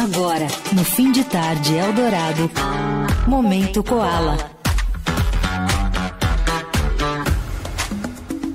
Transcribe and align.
Agora, 0.00 0.46
no 0.72 0.82
fim 0.82 1.12
de 1.12 1.22
tarde 1.24 1.74
Eldorado, 1.74 2.50
Momento 3.28 3.84
Koala. 3.84 4.38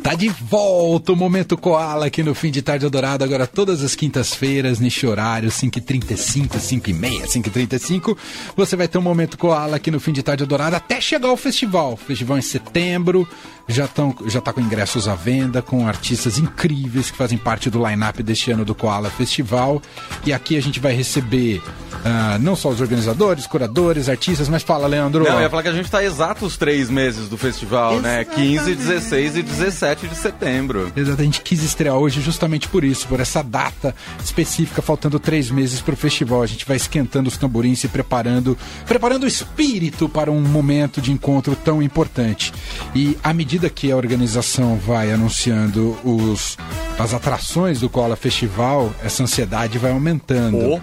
Tá 0.01 0.15
de 0.15 0.27
volta 0.27 1.13
o 1.13 1.15
Momento 1.15 1.55
Koala 1.55 2.07
aqui 2.07 2.23
no 2.23 2.33
Fim 2.33 2.49
de 2.49 2.61
Tarde 2.61 2.85
Adorado, 2.85 3.23
agora 3.23 3.45
todas 3.47 3.83
as 3.83 3.95
quintas-feiras, 3.95 4.79
neste 4.79 5.05
horário, 5.05 5.49
5h35, 5.49 6.57
5h30, 6.57 7.25
5h35. 7.25 8.17
Você 8.55 8.75
vai 8.75 8.87
ter 8.87 8.97
um 8.97 9.01
Momento 9.01 9.37
Koala 9.37 9.77
aqui 9.77 9.89
no 9.89 9.99
Fim 9.99 10.13
de 10.13 10.21
Tarde 10.21 10.43
Adorado 10.43 10.75
até 10.75 11.01
chegar 11.01 11.29
ao 11.29 11.37
festival. 11.37 11.97
Festival 11.97 12.37
em 12.37 12.43
setembro, 12.43 13.27
já, 13.67 13.87
tão, 13.87 14.15
já 14.27 14.39
tá 14.39 14.53
com 14.53 14.61
ingressos 14.61 15.07
à 15.07 15.15
venda, 15.15 15.61
com 15.61 15.87
artistas 15.87 16.37
incríveis 16.37 17.09
que 17.09 17.17
fazem 17.17 17.37
parte 17.37 17.69
do 17.69 17.85
line-up 17.85 18.21
deste 18.21 18.51
ano 18.51 18.63
do 18.63 18.75
Koala 18.75 19.09
Festival. 19.09 19.81
E 20.25 20.31
aqui 20.31 20.55
a 20.55 20.61
gente 20.61 20.79
vai 20.79 20.93
receber 20.93 21.57
uh, 21.57 22.39
não 22.39 22.55
só 22.55 22.69
os 22.69 22.79
organizadores, 22.79 23.47
curadores, 23.47 24.07
artistas, 24.07 24.47
mas 24.47 24.61
fala, 24.61 24.87
Leandro. 24.87 25.23
Não, 25.23 25.35
eu 25.35 25.41
ia 25.41 25.49
falar 25.49 25.63
que 25.63 25.69
a 25.69 25.73
gente 25.73 25.89
tá 25.89 26.03
exatos 26.03 26.57
três 26.57 26.89
meses 26.89 27.27
do 27.27 27.37
festival, 27.37 27.93
Exatamente. 27.93 28.29
né? 28.29 28.35
15, 28.35 28.75
16 28.75 29.35
e 29.37 29.41
17 29.41 30.07
de 30.07 30.15
setembro. 30.15 30.91
Exato, 30.95 31.21
a 31.21 31.25
gente 31.25 31.41
quis 31.41 31.63
estrear 31.63 31.95
hoje 31.95 32.21
justamente 32.21 32.67
por 32.67 32.83
isso, 32.83 33.07
por 33.07 33.19
essa 33.19 33.41
data 33.41 33.95
específica, 34.23 34.81
faltando 34.81 35.19
três 35.19 35.49
meses 35.49 35.81
para 35.81 35.93
o 35.93 35.97
festival. 35.97 36.43
A 36.43 36.47
gente 36.47 36.65
vai 36.65 36.77
esquentando 36.77 37.27
os 37.27 37.37
tamborins 37.37 37.83
e 37.83 37.87
preparando, 37.87 38.57
preparando 38.85 39.23
o 39.23 39.27
espírito 39.27 40.07
para 40.07 40.31
um 40.31 40.41
momento 40.41 41.01
de 41.01 41.11
encontro 41.11 41.55
tão 41.55 41.81
importante. 41.81 42.53
E 42.93 43.17
à 43.23 43.33
medida 43.33 43.54
que 43.69 43.91
a 43.91 43.95
organização 43.95 44.77
vai 44.77 45.11
anunciando 45.11 45.97
os, 46.03 46.57
as 46.99 47.13
atrações 47.13 47.79
do 47.79 47.89
Cola 47.89 48.15
Festival, 48.15 48.93
essa 49.03 49.23
ansiedade 49.23 49.77
vai 49.77 49.91
aumentando. 49.91 50.57
Oh. 50.57 50.81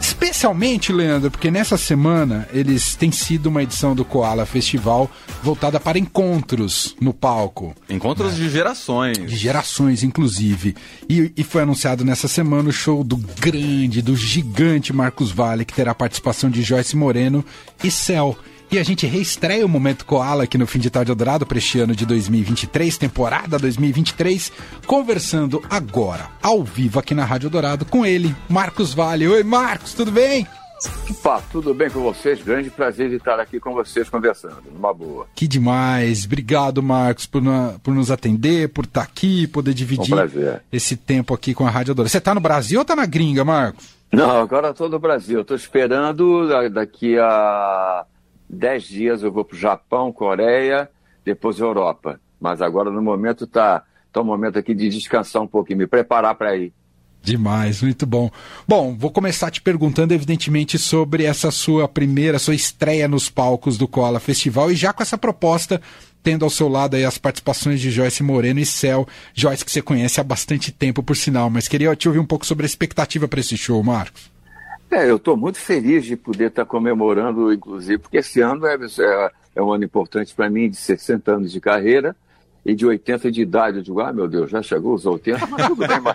Especialmente, 0.00 0.92
Leandro, 0.92 1.30
porque 1.30 1.50
nessa 1.50 1.76
semana 1.76 2.48
eles 2.52 2.96
têm 2.96 3.12
sido 3.12 3.46
uma 3.46 3.62
edição 3.62 3.94
do 3.94 4.04
Koala 4.04 4.44
Festival 4.44 5.08
voltada 5.42 5.78
para 5.78 5.98
encontros 5.98 6.96
no 7.00 7.14
palco. 7.14 7.72
Encontros 7.88 8.32
né? 8.32 8.38
de 8.38 8.50
gerações. 8.50 9.18
De 9.18 9.36
gerações, 9.36 10.02
inclusive. 10.02 10.74
E, 11.08 11.32
e, 11.36 11.44
foi 11.44 11.62
anunciado 11.62 12.04
nessa 12.04 12.26
semana 12.26 12.68
o 12.68 12.72
show 12.72 13.04
do 13.04 13.16
grande, 13.16 14.02
do 14.02 14.16
gigante 14.16 14.92
Marcos 14.92 15.30
Vale, 15.30 15.64
que 15.64 15.74
terá 15.74 15.94
participação 15.94 16.50
de 16.50 16.62
Joyce 16.62 16.96
Moreno 16.96 17.44
e 17.84 17.90
Céu. 17.90 18.36
E 18.72 18.78
a 18.78 18.82
gente 18.82 19.06
reestreia 19.06 19.66
o 19.66 19.68
Momento 19.68 20.06
Koala 20.06 20.44
aqui 20.44 20.56
no 20.56 20.66
Fim 20.66 20.78
de 20.78 20.88
Tarde 20.88 21.10
Eldorado 21.10 21.44
para 21.44 21.58
este 21.58 21.78
ano 21.78 21.94
de 21.94 22.06
2023, 22.06 22.96
temporada 22.96 23.58
2023, 23.58 24.50
conversando 24.86 25.62
agora, 25.68 26.30
ao 26.42 26.64
vivo 26.64 26.98
aqui 26.98 27.14
na 27.14 27.22
Rádio 27.22 27.50
Dourado, 27.50 27.84
com 27.84 28.06
ele, 28.06 28.34
Marcos 28.48 28.94
Vale. 28.94 29.28
Oi, 29.28 29.42
Marcos, 29.42 29.92
tudo 29.92 30.10
bem? 30.10 30.46
Opa, 31.10 31.42
tudo 31.52 31.74
bem 31.74 31.90
com 31.90 32.00
vocês? 32.00 32.42
Grande 32.42 32.70
prazer 32.70 33.10
de 33.10 33.16
estar 33.16 33.38
aqui 33.38 33.60
com 33.60 33.74
vocês 33.74 34.08
conversando, 34.08 34.62
numa 34.72 34.94
boa. 34.94 35.26
Que 35.34 35.46
demais. 35.46 36.24
Obrigado, 36.24 36.82
Marcos, 36.82 37.26
por, 37.26 37.42
na, 37.42 37.74
por 37.82 37.92
nos 37.92 38.10
atender, 38.10 38.70
por 38.70 38.86
estar 38.86 39.02
aqui, 39.02 39.46
poder 39.48 39.74
dividir 39.74 40.14
um 40.14 40.58
esse 40.72 40.96
tempo 40.96 41.34
aqui 41.34 41.52
com 41.52 41.66
a 41.66 41.70
Rádio 41.70 41.94
Dourado. 41.94 42.10
Você 42.10 42.16
está 42.16 42.34
no 42.34 42.40
Brasil 42.40 42.78
ou 42.78 42.82
está 42.82 42.96
na 42.96 43.04
gringa, 43.04 43.44
Marcos? 43.44 43.84
Não, 44.10 44.30
agora 44.30 44.70
estou 44.70 44.88
no 44.88 44.98
Brasil. 44.98 45.42
Estou 45.42 45.56
esperando 45.58 46.48
daqui 46.70 47.18
a 47.18 48.06
10 48.52 48.84
dias 48.84 49.22
eu 49.22 49.32
vou 49.32 49.44
para 49.44 49.56
o 49.56 49.58
Japão, 49.58 50.12
Coreia, 50.12 50.90
depois 51.24 51.58
Europa. 51.58 52.20
Mas 52.38 52.60
agora 52.60 52.90
no 52.90 53.00
momento 53.00 53.44
está 53.44 53.82
tá 54.12 54.20
um 54.20 54.24
momento 54.24 54.58
aqui 54.58 54.74
de 54.74 54.88
descansar 54.88 55.42
um 55.42 55.46
pouquinho, 55.46 55.78
me 55.78 55.86
preparar 55.86 56.34
para 56.34 56.54
ir. 56.56 56.72
Demais, 57.22 57.82
muito 57.82 58.04
bom. 58.04 58.28
Bom, 58.66 58.96
vou 58.96 59.10
começar 59.10 59.48
te 59.50 59.62
perguntando, 59.62 60.12
evidentemente, 60.12 60.76
sobre 60.76 61.24
essa 61.24 61.52
sua 61.52 61.86
primeira, 61.86 62.38
sua 62.38 62.54
estreia 62.54 63.06
nos 63.06 63.30
palcos 63.30 63.78
do 63.78 63.86
Cola 63.86 64.18
Festival 64.18 64.72
e 64.72 64.74
já 64.74 64.92
com 64.92 65.04
essa 65.04 65.16
proposta, 65.16 65.80
tendo 66.20 66.44
ao 66.44 66.50
seu 66.50 66.68
lado 66.68 66.96
aí 66.96 67.04
as 67.04 67.18
participações 67.18 67.80
de 67.80 67.92
Joyce 67.92 68.24
Moreno 68.24 68.58
e 68.58 68.66
Céu. 68.66 69.06
Joyce, 69.32 69.64
que 69.64 69.70
você 69.70 69.80
conhece 69.80 70.20
há 70.20 70.24
bastante 70.24 70.72
tempo, 70.72 71.00
por 71.00 71.16
sinal, 71.16 71.48
mas 71.48 71.68
queria 71.68 71.94
te 71.94 72.08
ouvir 72.08 72.18
um 72.18 72.26
pouco 72.26 72.44
sobre 72.44 72.64
a 72.64 72.68
expectativa 72.68 73.28
para 73.28 73.38
esse 73.38 73.56
show, 73.56 73.80
Marcos. 73.84 74.31
É, 74.92 75.10
eu 75.10 75.16
estou 75.16 75.38
muito 75.38 75.58
feliz 75.58 76.04
de 76.04 76.16
poder 76.16 76.48
estar 76.48 76.66
tá 76.66 76.68
comemorando, 76.68 77.50
inclusive, 77.50 77.96
porque 77.96 78.18
esse 78.18 78.42
ano 78.42 78.66
é, 78.66 78.74
é, 78.74 79.30
é 79.56 79.62
um 79.62 79.72
ano 79.72 79.84
importante 79.84 80.34
para 80.34 80.50
mim, 80.50 80.68
de 80.68 80.76
60 80.76 81.32
anos 81.32 81.50
de 81.50 81.58
carreira 81.62 82.14
e 82.62 82.74
de 82.74 82.84
80 82.84 83.32
de 83.32 83.40
idade. 83.40 83.78
Eu 83.78 83.82
digo, 83.82 84.00
ah, 84.00 84.12
meu 84.12 84.28
Deus, 84.28 84.50
já 84.50 84.62
chegou 84.62 84.92
os 84.92 85.06
80, 85.06 85.46
mas 85.46 85.66
tudo 85.66 85.88
bem, 85.88 85.98
mas, 85.98 86.14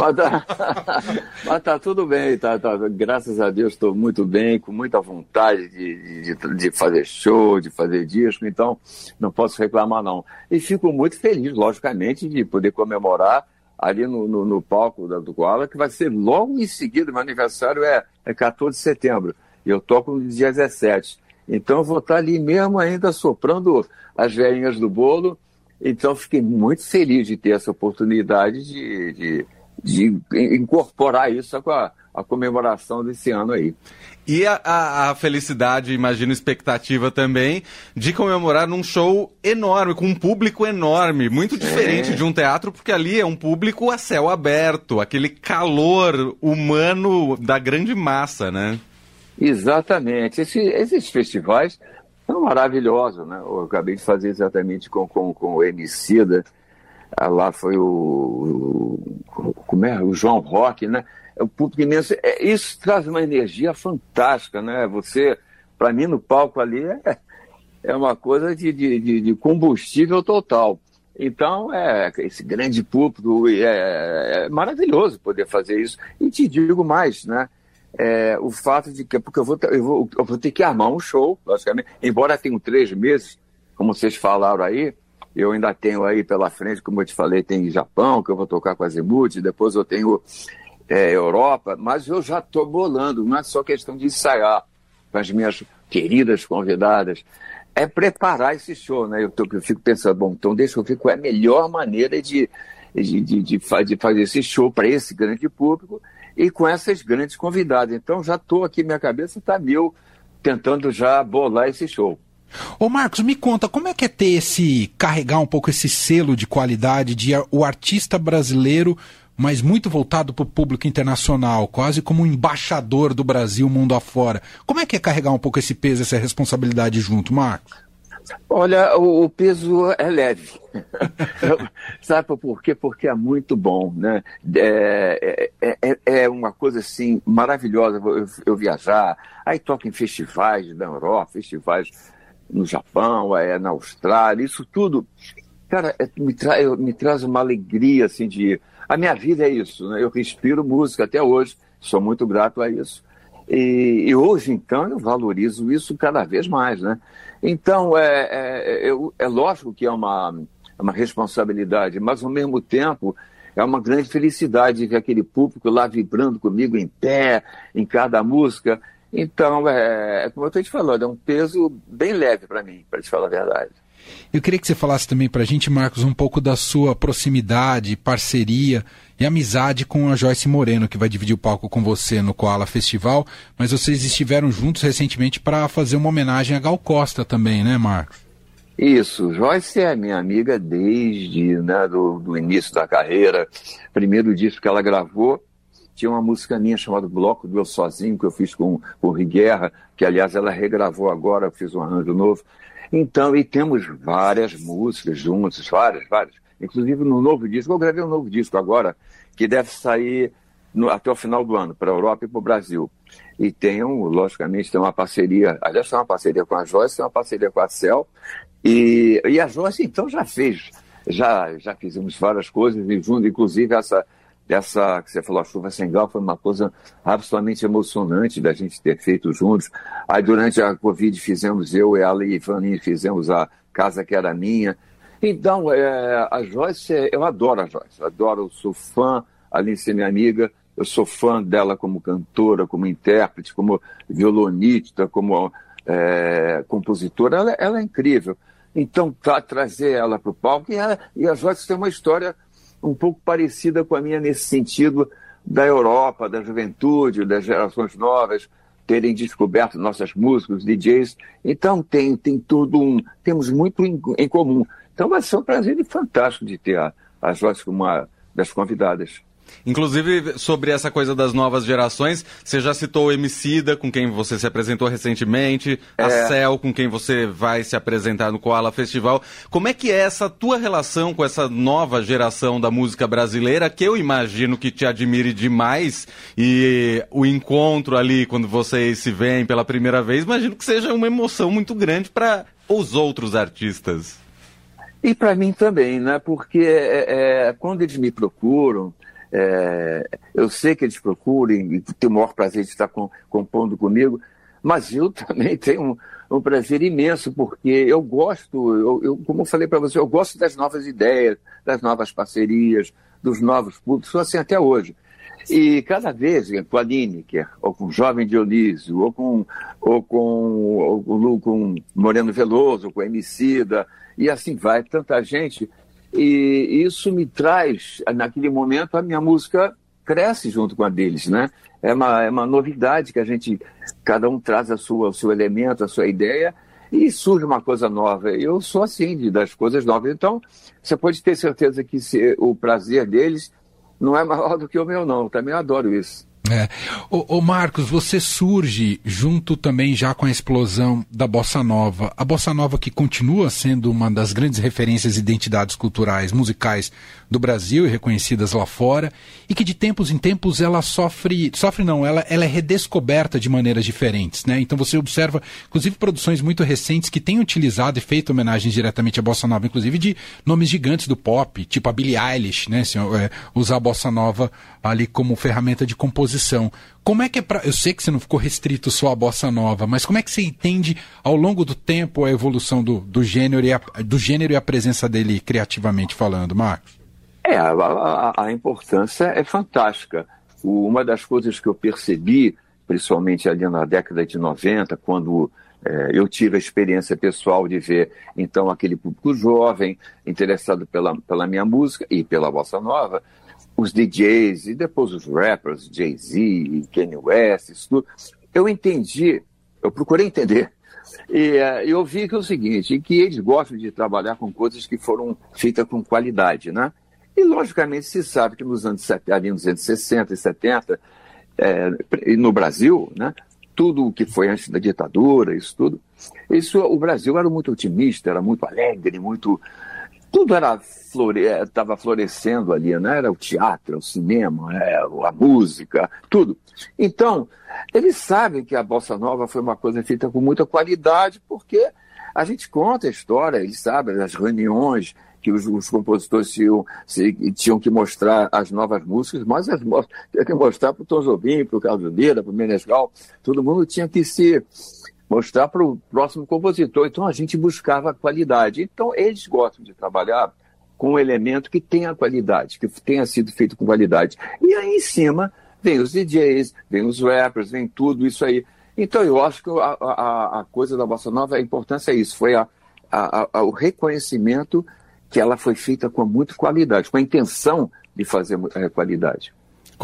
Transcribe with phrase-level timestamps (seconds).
[0.00, 0.46] mas, tá,
[1.44, 5.68] mas tá tudo bem, tá, tá, graças a Deus estou muito bem, com muita vontade
[5.68, 8.78] de, de, de, fazer show, de fazer disco, então
[9.18, 10.24] não posso reclamar não.
[10.48, 13.44] E fico muito feliz, logicamente, de poder comemorar
[13.78, 17.20] ali no, no, no palco da, do Koala, que vai ser logo em seguida, meu
[17.20, 21.18] aniversário é, é 14 de setembro, e eu toco no dia 17.
[21.48, 23.86] Então eu vou estar ali mesmo ainda soprando
[24.16, 25.38] as velhinhas do bolo,
[25.80, 29.46] então fiquei muito feliz de ter essa oportunidade de, de,
[29.82, 33.74] de incorporar isso com a, a comemoração desse ano aí.
[34.26, 37.62] E a, a, a, felicidade, imagino, expectativa também,
[37.94, 42.14] de comemorar num show enorme, com um público enorme, muito diferente é.
[42.14, 47.58] de um teatro, porque ali é um público a céu aberto, aquele calor humano da
[47.58, 48.78] grande massa, né?
[49.38, 50.40] Exatamente.
[50.40, 51.78] Esse, esses festivais
[52.26, 53.38] são maravilhosos, né?
[53.44, 56.50] Eu acabei de fazer exatamente com, com, com o Emicida, ah,
[57.20, 58.98] lá foi o,
[59.66, 60.02] como é?
[60.02, 61.04] o João Roque, né?
[61.36, 62.14] É o público imenso.
[62.22, 64.86] É, isso traz uma energia fantástica, né?
[64.86, 65.38] Você,
[65.78, 67.18] para mim, no palco ali é,
[67.82, 70.78] é uma coisa de, de, de combustível total.
[71.16, 75.96] Então, é, esse grande público, é, é, maravilhoso poder fazer isso.
[76.20, 77.48] E te digo mais, né?
[77.96, 80.90] É, o fato de que, porque eu vou, eu, vou, eu vou ter que armar
[80.90, 83.38] um show, logicamente, embora tenha três meses,
[83.76, 84.92] como vocês falaram aí,
[85.34, 88.46] eu ainda tenho aí pela frente, como eu te falei, tem Japão, que eu vou
[88.46, 90.22] tocar com a Zemute, depois eu tenho
[90.88, 94.64] é, Europa, mas eu já estou bolando, não é só questão de ensaiar
[95.10, 97.24] com as minhas queridas convidadas,
[97.74, 99.24] é preparar esse show, né?
[99.24, 102.22] Eu, tô, eu fico pensando, bom, então deixa eu ver qual é a melhor maneira
[102.22, 102.48] de,
[102.94, 106.00] de, de, de, de fazer esse show para esse grande público
[106.36, 107.94] e com essas grandes convidadas.
[107.94, 109.92] Então já estou aqui, minha cabeça está mil,
[110.42, 112.18] tentando já bolar esse show.
[112.78, 116.36] Ô Marcos, me conta, como é que é ter esse, carregar um pouco esse selo
[116.36, 118.96] de qualidade de o artista brasileiro
[119.36, 124.40] mas muito voltado para o público internacional, quase como um embaixador do Brasil mundo afora.
[124.64, 127.84] Como é que é carregar um pouco esse peso, essa responsabilidade junto, Marcos?
[128.48, 130.58] Olha, o, o peso é leve.
[132.00, 132.74] Sabe por quê?
[132.74, 134.22] Porque é muito bom, né?
[134.54, 139.16] É, é, é, é uma coisa assim maravilhosa eu, eu, viajar.
[139.44, 141.90] Aí toco em festivais da Europa, festivais
[142.50, 145.06] no Japão, é, na Austrália, isso tudo,
[145.68, 149.88] cara, é, me, tra me traz uma alegria assim de a minha vida é isso,
[149.88, 150.02] né?
[150.02, 153.02] eu respiro música até hoje, sou muito grato a isso.
[153.48, 156.98] E, e, hoje, então, eu valorizo isso cada vez mais, né?
[157.42, 160.34] Então, é, é, é, é lógico que é uma,
[160.78, 163.14] é uma responsabilidade, mas ao mesmo tempo
[163.54, 167.42] é uma grande felicidade ver aquele público lá vibrando comigo em pé,
[167.74, 168.80] em cada música.
[169.14, 172.84] Então, é, é como eu estou te falando, é um peso bem leve para mim,
[172.90, 173.70] para te falar a verdade.
[174.32, 177.96] Eu queria que você falasse também para a gente, Marcos, um pouco da sua proximidade,
[177.96, 178.84] parceria
[179.18, 182.66] e amizade com a Joyce Moreno, que vai dividir o palco com você no Koala
[182.66, 183.24] Festival.
[183.56, 188.18] Mas vocês estiveram juntos recentemente para fazer uma homenagem a Gal Costa também, né, Marcos?
[188.76, 193.46] Isso, Joyce é minha amiga desde né, do, do início da carreira.
[193.92, 195.40] Primeiro disco que ela gravou,
[195.94, 199.12] tinha uma música minha chamada Bloco do Eu Sozinho, que eu fiz com, com o
[199.12, 202.42] Riguerra, que aliás ela regravou agora, eu fiz um arranjo novo.
[202.92, 206.34] Então, e temos várias músicas juntos, várias, várias.
[206.60, 208.96] Inclusive no novo disco, eu gravei um novo disco agora,
[209.36, 210.32] que deve sair
[210.74, 212.90] no, até o final do ano, para a Europa e para o Brasil.
[213.38, 217.04] E tem, um, logicamente, tem uma parceria, aliás, tem uma parceria com a Joyce, tem
[217.04, 218.06] uma parceria com a Cel,
[218.64, 220.70] e, e a Joyce, então, já fez,
[221.06, 224.04] já, já fizemos várias coisas, junto, inclusive, essa,
[224.48, 226.72] essa que você falou, a chuva sem gal, foi uma coisa
[227.04, 229.70] absolutamente emocionante da gente ter feito juntos.
[230.06, 234.76] Aí durante a Covid fizemos, eu, ela e Ivaninho, fizemos a Casa Que Era Minha.
[235.22, 240.08] Então, é, a Joyce, eu adoro a Joyce, adoro, sou fã, além de ser minha
[240.08, 245.50] amiga, eu sou fã dela como cantora, como intérprete, como violonista, como
[245.86, 248.36] é, compositora, ela, ela, é incrível.
[248.74, 252.34] Então, tá, trazer ela para o palco, e, ela, e a Joyce tem uma história
[252.84, 255.10] um pouco parecida com a minha nesse sentido
[255.44, 258.48] da Europa, da juventude, das gerações novas
[258.86, 261.16] terem descoberto nossas músicas, DJs.
[261.44, 264.64] Então tem, tem tudo um, temos muito em, em comum.
[264.92, 269.22] Então vai ser um prazer fantástico de ter a, a Joyce como uma das convidadas.
[269.66, 274.38] Inclusive, sobre essa coisa das novas gerações, você já citou o Emicida, com quem você
[274.38, 276.02] se apresentou recentemente, é.
[276.02, 279.22] a Cel, com quem você vai se apresentar no Koala Festival.
[279.50, 283.84] Como é que é essa tua relação com essa nova geração da música brasileira, que
[283.84, 286.06] eu imagino que te admire demais,
[286.36, 291.06] e o encontro ali, quando vocês se veem pela primeira vez, imagino que seja uma
[291.06, 294.18] emoção muito grande para os outros artistas.
[295.02, 296.18] E para mim também, né?
[296.18, 298.92] Porque é, é, quando eles me procuram,
[299.36, 303.76] é, eu sei que eles procuram e têm o maior prazer de estar com, compondo
[303.76, 304.20] comigo,
[304.62, 305.82] mas eu também tenho
[306.30, 310.06] um, um prazer imenso, porque eu gosto, eu, eu como eu falei para você, eu
[310.06, 314.94] gosto das novas ideias, das novas parcerias, dos novos públicos, sou assim até hoje.
[315.50, 319.44] E cada vez, com a Lineker, ou com o Jovem Dionísio, ou com,
[319.80, 320.16] ou com,
[321.04, 323.84] ou com Moreno Veloso, ou com a Emicida,
[324.16, 325.68] e assim vai, tanta gente
[326.14, 331.50] e isso me traz, naquele momento, a minha música cresce junto com a deles, né?
[331.82, 333.60] É uma, é uma novidade que a gente,
[334.04, 336.54] cada um traz a sua, o seu elemento, a sua ideia,
[336.92, 338.30] e surge uma coisa nova.
[338.30, 340.12] Eu sou assim, de, das coisas novas.
[340.12, 340.40] Então,
[340.82, 343.52] você pode ter certeza que se, o prazer deles
[344.00, 345.24] não é maior do que o meu, não.
[345.24, 346.26] Eu também adoro isso.
[346.50, 346.68] É.
[347.42, 352.12] Marcos, você surge junto também já com a explosão da Bossa Nova.
[352.16, 356.92] A Bossa Nova que continua sendo uma das grandes referências e identidades culturais, musicais
[357.30, 359.12] do Brasil e reconhecidas lá fora,
[359.48, 363.48] e que de tempos em tempos ela sofre, sofre não, ela, ela é redescoberta de
[363.48, 364.60] maneiras diferentes, né?
[364.60, 369.22] Então você observa, inclusive, produções muito recentes que têm utilizado e feito homenagens diretamente à
[369.22, 372.80] Bossa Nova, inclusive de nomes gigantes do pop, tipo a Billie Eilish, né?
[372.80, 374.50] Assim, é, usar a Bossa Nova
[374.82, 376.33] ali como ferramenta de composição.
[377.02, 377.44] Como é que é.
[377.64, 380.30] Eu sei que você não ficou restrito só à bossa nova, mas como é que
[380.30, 384.52] você entende ao longo do tempo a evolução do, do, gênero, e a, do gênero
[384.52, 386.98] e a presença dele criativamente falando, Marcos?
[387.44, 390.26] É, a, a, a importância é fantástica.
[390.62, 395.50] O, uma das coisas que eu percebi, principalmente ali na década de 90, quando
[395.84, 401.46] é, eu tive a experiência pessoal de ver, então, aquele público jovem interessado pela, pela
[401.46, 403.22] minha música e pela bossa nova,
[403.76, 408.06] os DJs e depois os rappers, Jay-Z, Kanye West, isso tudo,
[408.54, 409.42] eu entendi,
[409.82, 410.72] eu procurei entender.
[411.28, 414.86] E uh, eu vi que é o seguinte, que eles gostam de trabalhar com coisas
[414.86, 416.92] que foram feitas com qualidade, né?
[417.36, 421.00] E, logicamente, se sabe que nos anos, ali nos anos 60 e 70,
[421.58, 423.34] é, no Brasil, né,
[423.74, 426.00] tudo o que foi antes da ditadura, isso tudo,
[426.48, 429.60] isso, o Brasil era muito otimista, era muito alegre, muito
[430.34, 432.26] tudo era estava flore...
[432.26, 433.18] florescendo ali, né?
[433.18, 436.58] Era o teatro, o cinema, é, a música, tudo.
[436.98, 437.48] Então,
[437.92, 441.88] eles sabem que a Bossa Nova foi uma coisa feita com muita qualidade, porque
[442.34, 447.32] a gente conta a história, eles sabem, as reuniões que os, os compositores tinham, se,
[447.52, 449.80] tinham que mostrar as novas músicas, mas as
[450.32, 453.12] tinha que mostrar para o Tom Jobim, para o Carlos Lira, para o Menescal,
[453.42, 454.64] todo mundo tinha que se
[455.28, 457.06] mostrar para o próximo compositor.
[457.06, 458.82] Então a gente buscava a qualidade.
[458.82, 460.52] Então eles gostam de trabalhar
[460.96, 464.36] com um elemento que tenha qualidade, que tenha sido feito com qualidade.
[464.60, 465.52] E aí em cima
[465.82, 468.64] vem os DJs, vem os rappers, vem tudo isso aí.
[468.96, 472.36] Então eu acho que a, a, a coisa da Bossa Nova, a importância é isso,
[472.36, 472.68] foi a,
[473.62, 474.84] o reconhecimento
[475.30, 479.52] que ela foi feita com muita qualidade, com a intenção de fazer é, qualidade.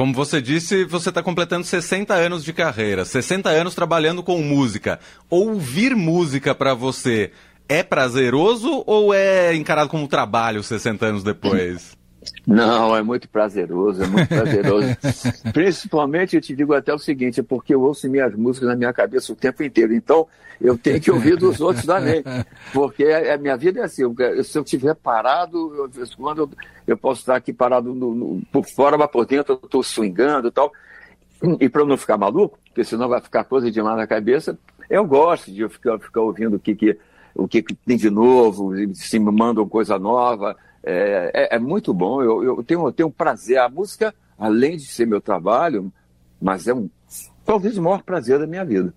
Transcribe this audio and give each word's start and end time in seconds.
Como 0.01 0.15
você 0.15 0.41
disse, 0.41 0.87
você 0.87 1.11
está 1.11 1.23
completando 1.23 1.67
60 1.67 2.15
anos 2.15 2.43
de 2.43 2.55
carreira, 2.55 3.05
60 3.05 3.51
anos 3.51 3.75
trabalhando 3.75 4.23
com 4.23 4.39
música. 4.39 4.99
Ouvir 5.29 5.95
música 5.95 6.55
para 6.55 6.73
você 6.73 7.33
é 7.69 7.83
prazeroso 7.83 8.83
ou 8.87 9.13
é 9.13 9.55
encarado 9.55 9.91
como 9.91 10.09
trabalho 10.09 10.63
60 10.63 11.05
anos 11.05 11.23
depois? 11.23 11.95
Não, 12.47 12.97
é 12.97 13.03
muito 13.03 13.29
prazeroso, 13.29 14.03
é 14.03 14.07
muito 14.07 14.29
prazeroso. 14.29 14.89
Principalmente, 15.53 16.37
eu 16.37 16.43
te 16.43 16.55
digo 16.55 16.75
até 16.75 16.93
o 16.93 16.99
seguinte, 16.99 17.41
é 17.41 17.43
porque 17.43 17.75
eu 17.75 17.83
ouço 17.83 18.09
minhas 18.09 18.35
músicas 18.35 18.69
na 18.69 18.77
minha 18.77 18.93
cabeça 18.93 19.33
o 19.33 19.37
tempo 19.37 19.63
inteiro. 19.63 19.95
Então, 19.95 20.27
eu 20.61 20.77
tenho 20.77 21.01
que 21.01 21.11
ouvir 21.11 21.37
dos 21.37 21.61
outros 21.61 21.87
também. 21.87 22.23
Porque 22.73 23.05
a 23.05 23.39
minha 23.39 23.57
vida 23.57 23.81
é 23.81 23.85
assim, 23.85 24.03
se 24.45 24.59
eu 24.59 24.63
estiver 24.63 24.95
parado, 24.95 25.75
eu, 25.75 26.07
quando 26.17 26.43
eu, 26.43 26.51
eu, 26.87 26.97
posso 26.97 27.21
estar 27.21 27.37
aqui 27.37 27.53
parado 27.53 27.95
no, 27.95 28.15
no, 28.15 28.43
por 28.53 28.67
fora, 28.67 28.99
mas 28.99 29.11
por 29.11 29.25
dentro 29.25 29.55
eu 29.55 29.61
estou 29.65 29.83
swingando 29.83 30.49
e 30.49 30.51
tal. 30.51 30.73
E 31.59 31.69
para 31.69 31.83
eu 31.83 31.87
não 31.87 31.97
ficar 31.97 32.19
maluco, 32.19 32.59
porque 32.67 32.85
senão 32.85 33.09
vai 33.09 33.21
ficar 33.21 33.45
coisa 33.45 33.71
demais 33.71 33.97
na 33.97 34.07
cabeça, 34.07 34.59
eu 34.91 35.07
gosto 35.07 35.51
de 35.51 35.67
ficar, 35.69 35.99
ficar 35.99 36.21
ouvindo 36.21 36.57
o 36.57 36.59
que, 36.59 36.75
que, 36.75 36.99
o 37.35 37.49
que, 37.49 37.63
que 37.63 37.75
tem 37.75 37.97
de 37.97 38.11
novo, 38.11 38.73
se 38.93 39.19
me 39.19 39.33
mandam 39.33 39.67
coisa 39.67 39.99
nova. 39.99 40.55
É, 40.83 41.31
é, 41.35 41.57
é, 41.57 41.59
muito 41.59 41.93
bom, 41.93 42.23
eu, 42.23 42.43
eu, 42.43 42.63
tenho, 42.63 42.87
eu 42.87 42.93
tenho 42.93 43.11
prazer. 43.11 43.59
A 43.59 43.69
música, 43.69 44.15
além 44.39 44.77
de 44.77 44.87
ser 44.87 45.07
meu 45.07 45.21
trabalho, 45.21 45.93
mas 46.41 46.67
é 46.67 46.75
um 46.75 46.89
talvez 47.45 47.77
o 47.77 47.83
maior 47.83 48.03
prazer 48.03 48.39
da 48.39 48.47
minha 48.47 48.65
vida. 48.65 48.95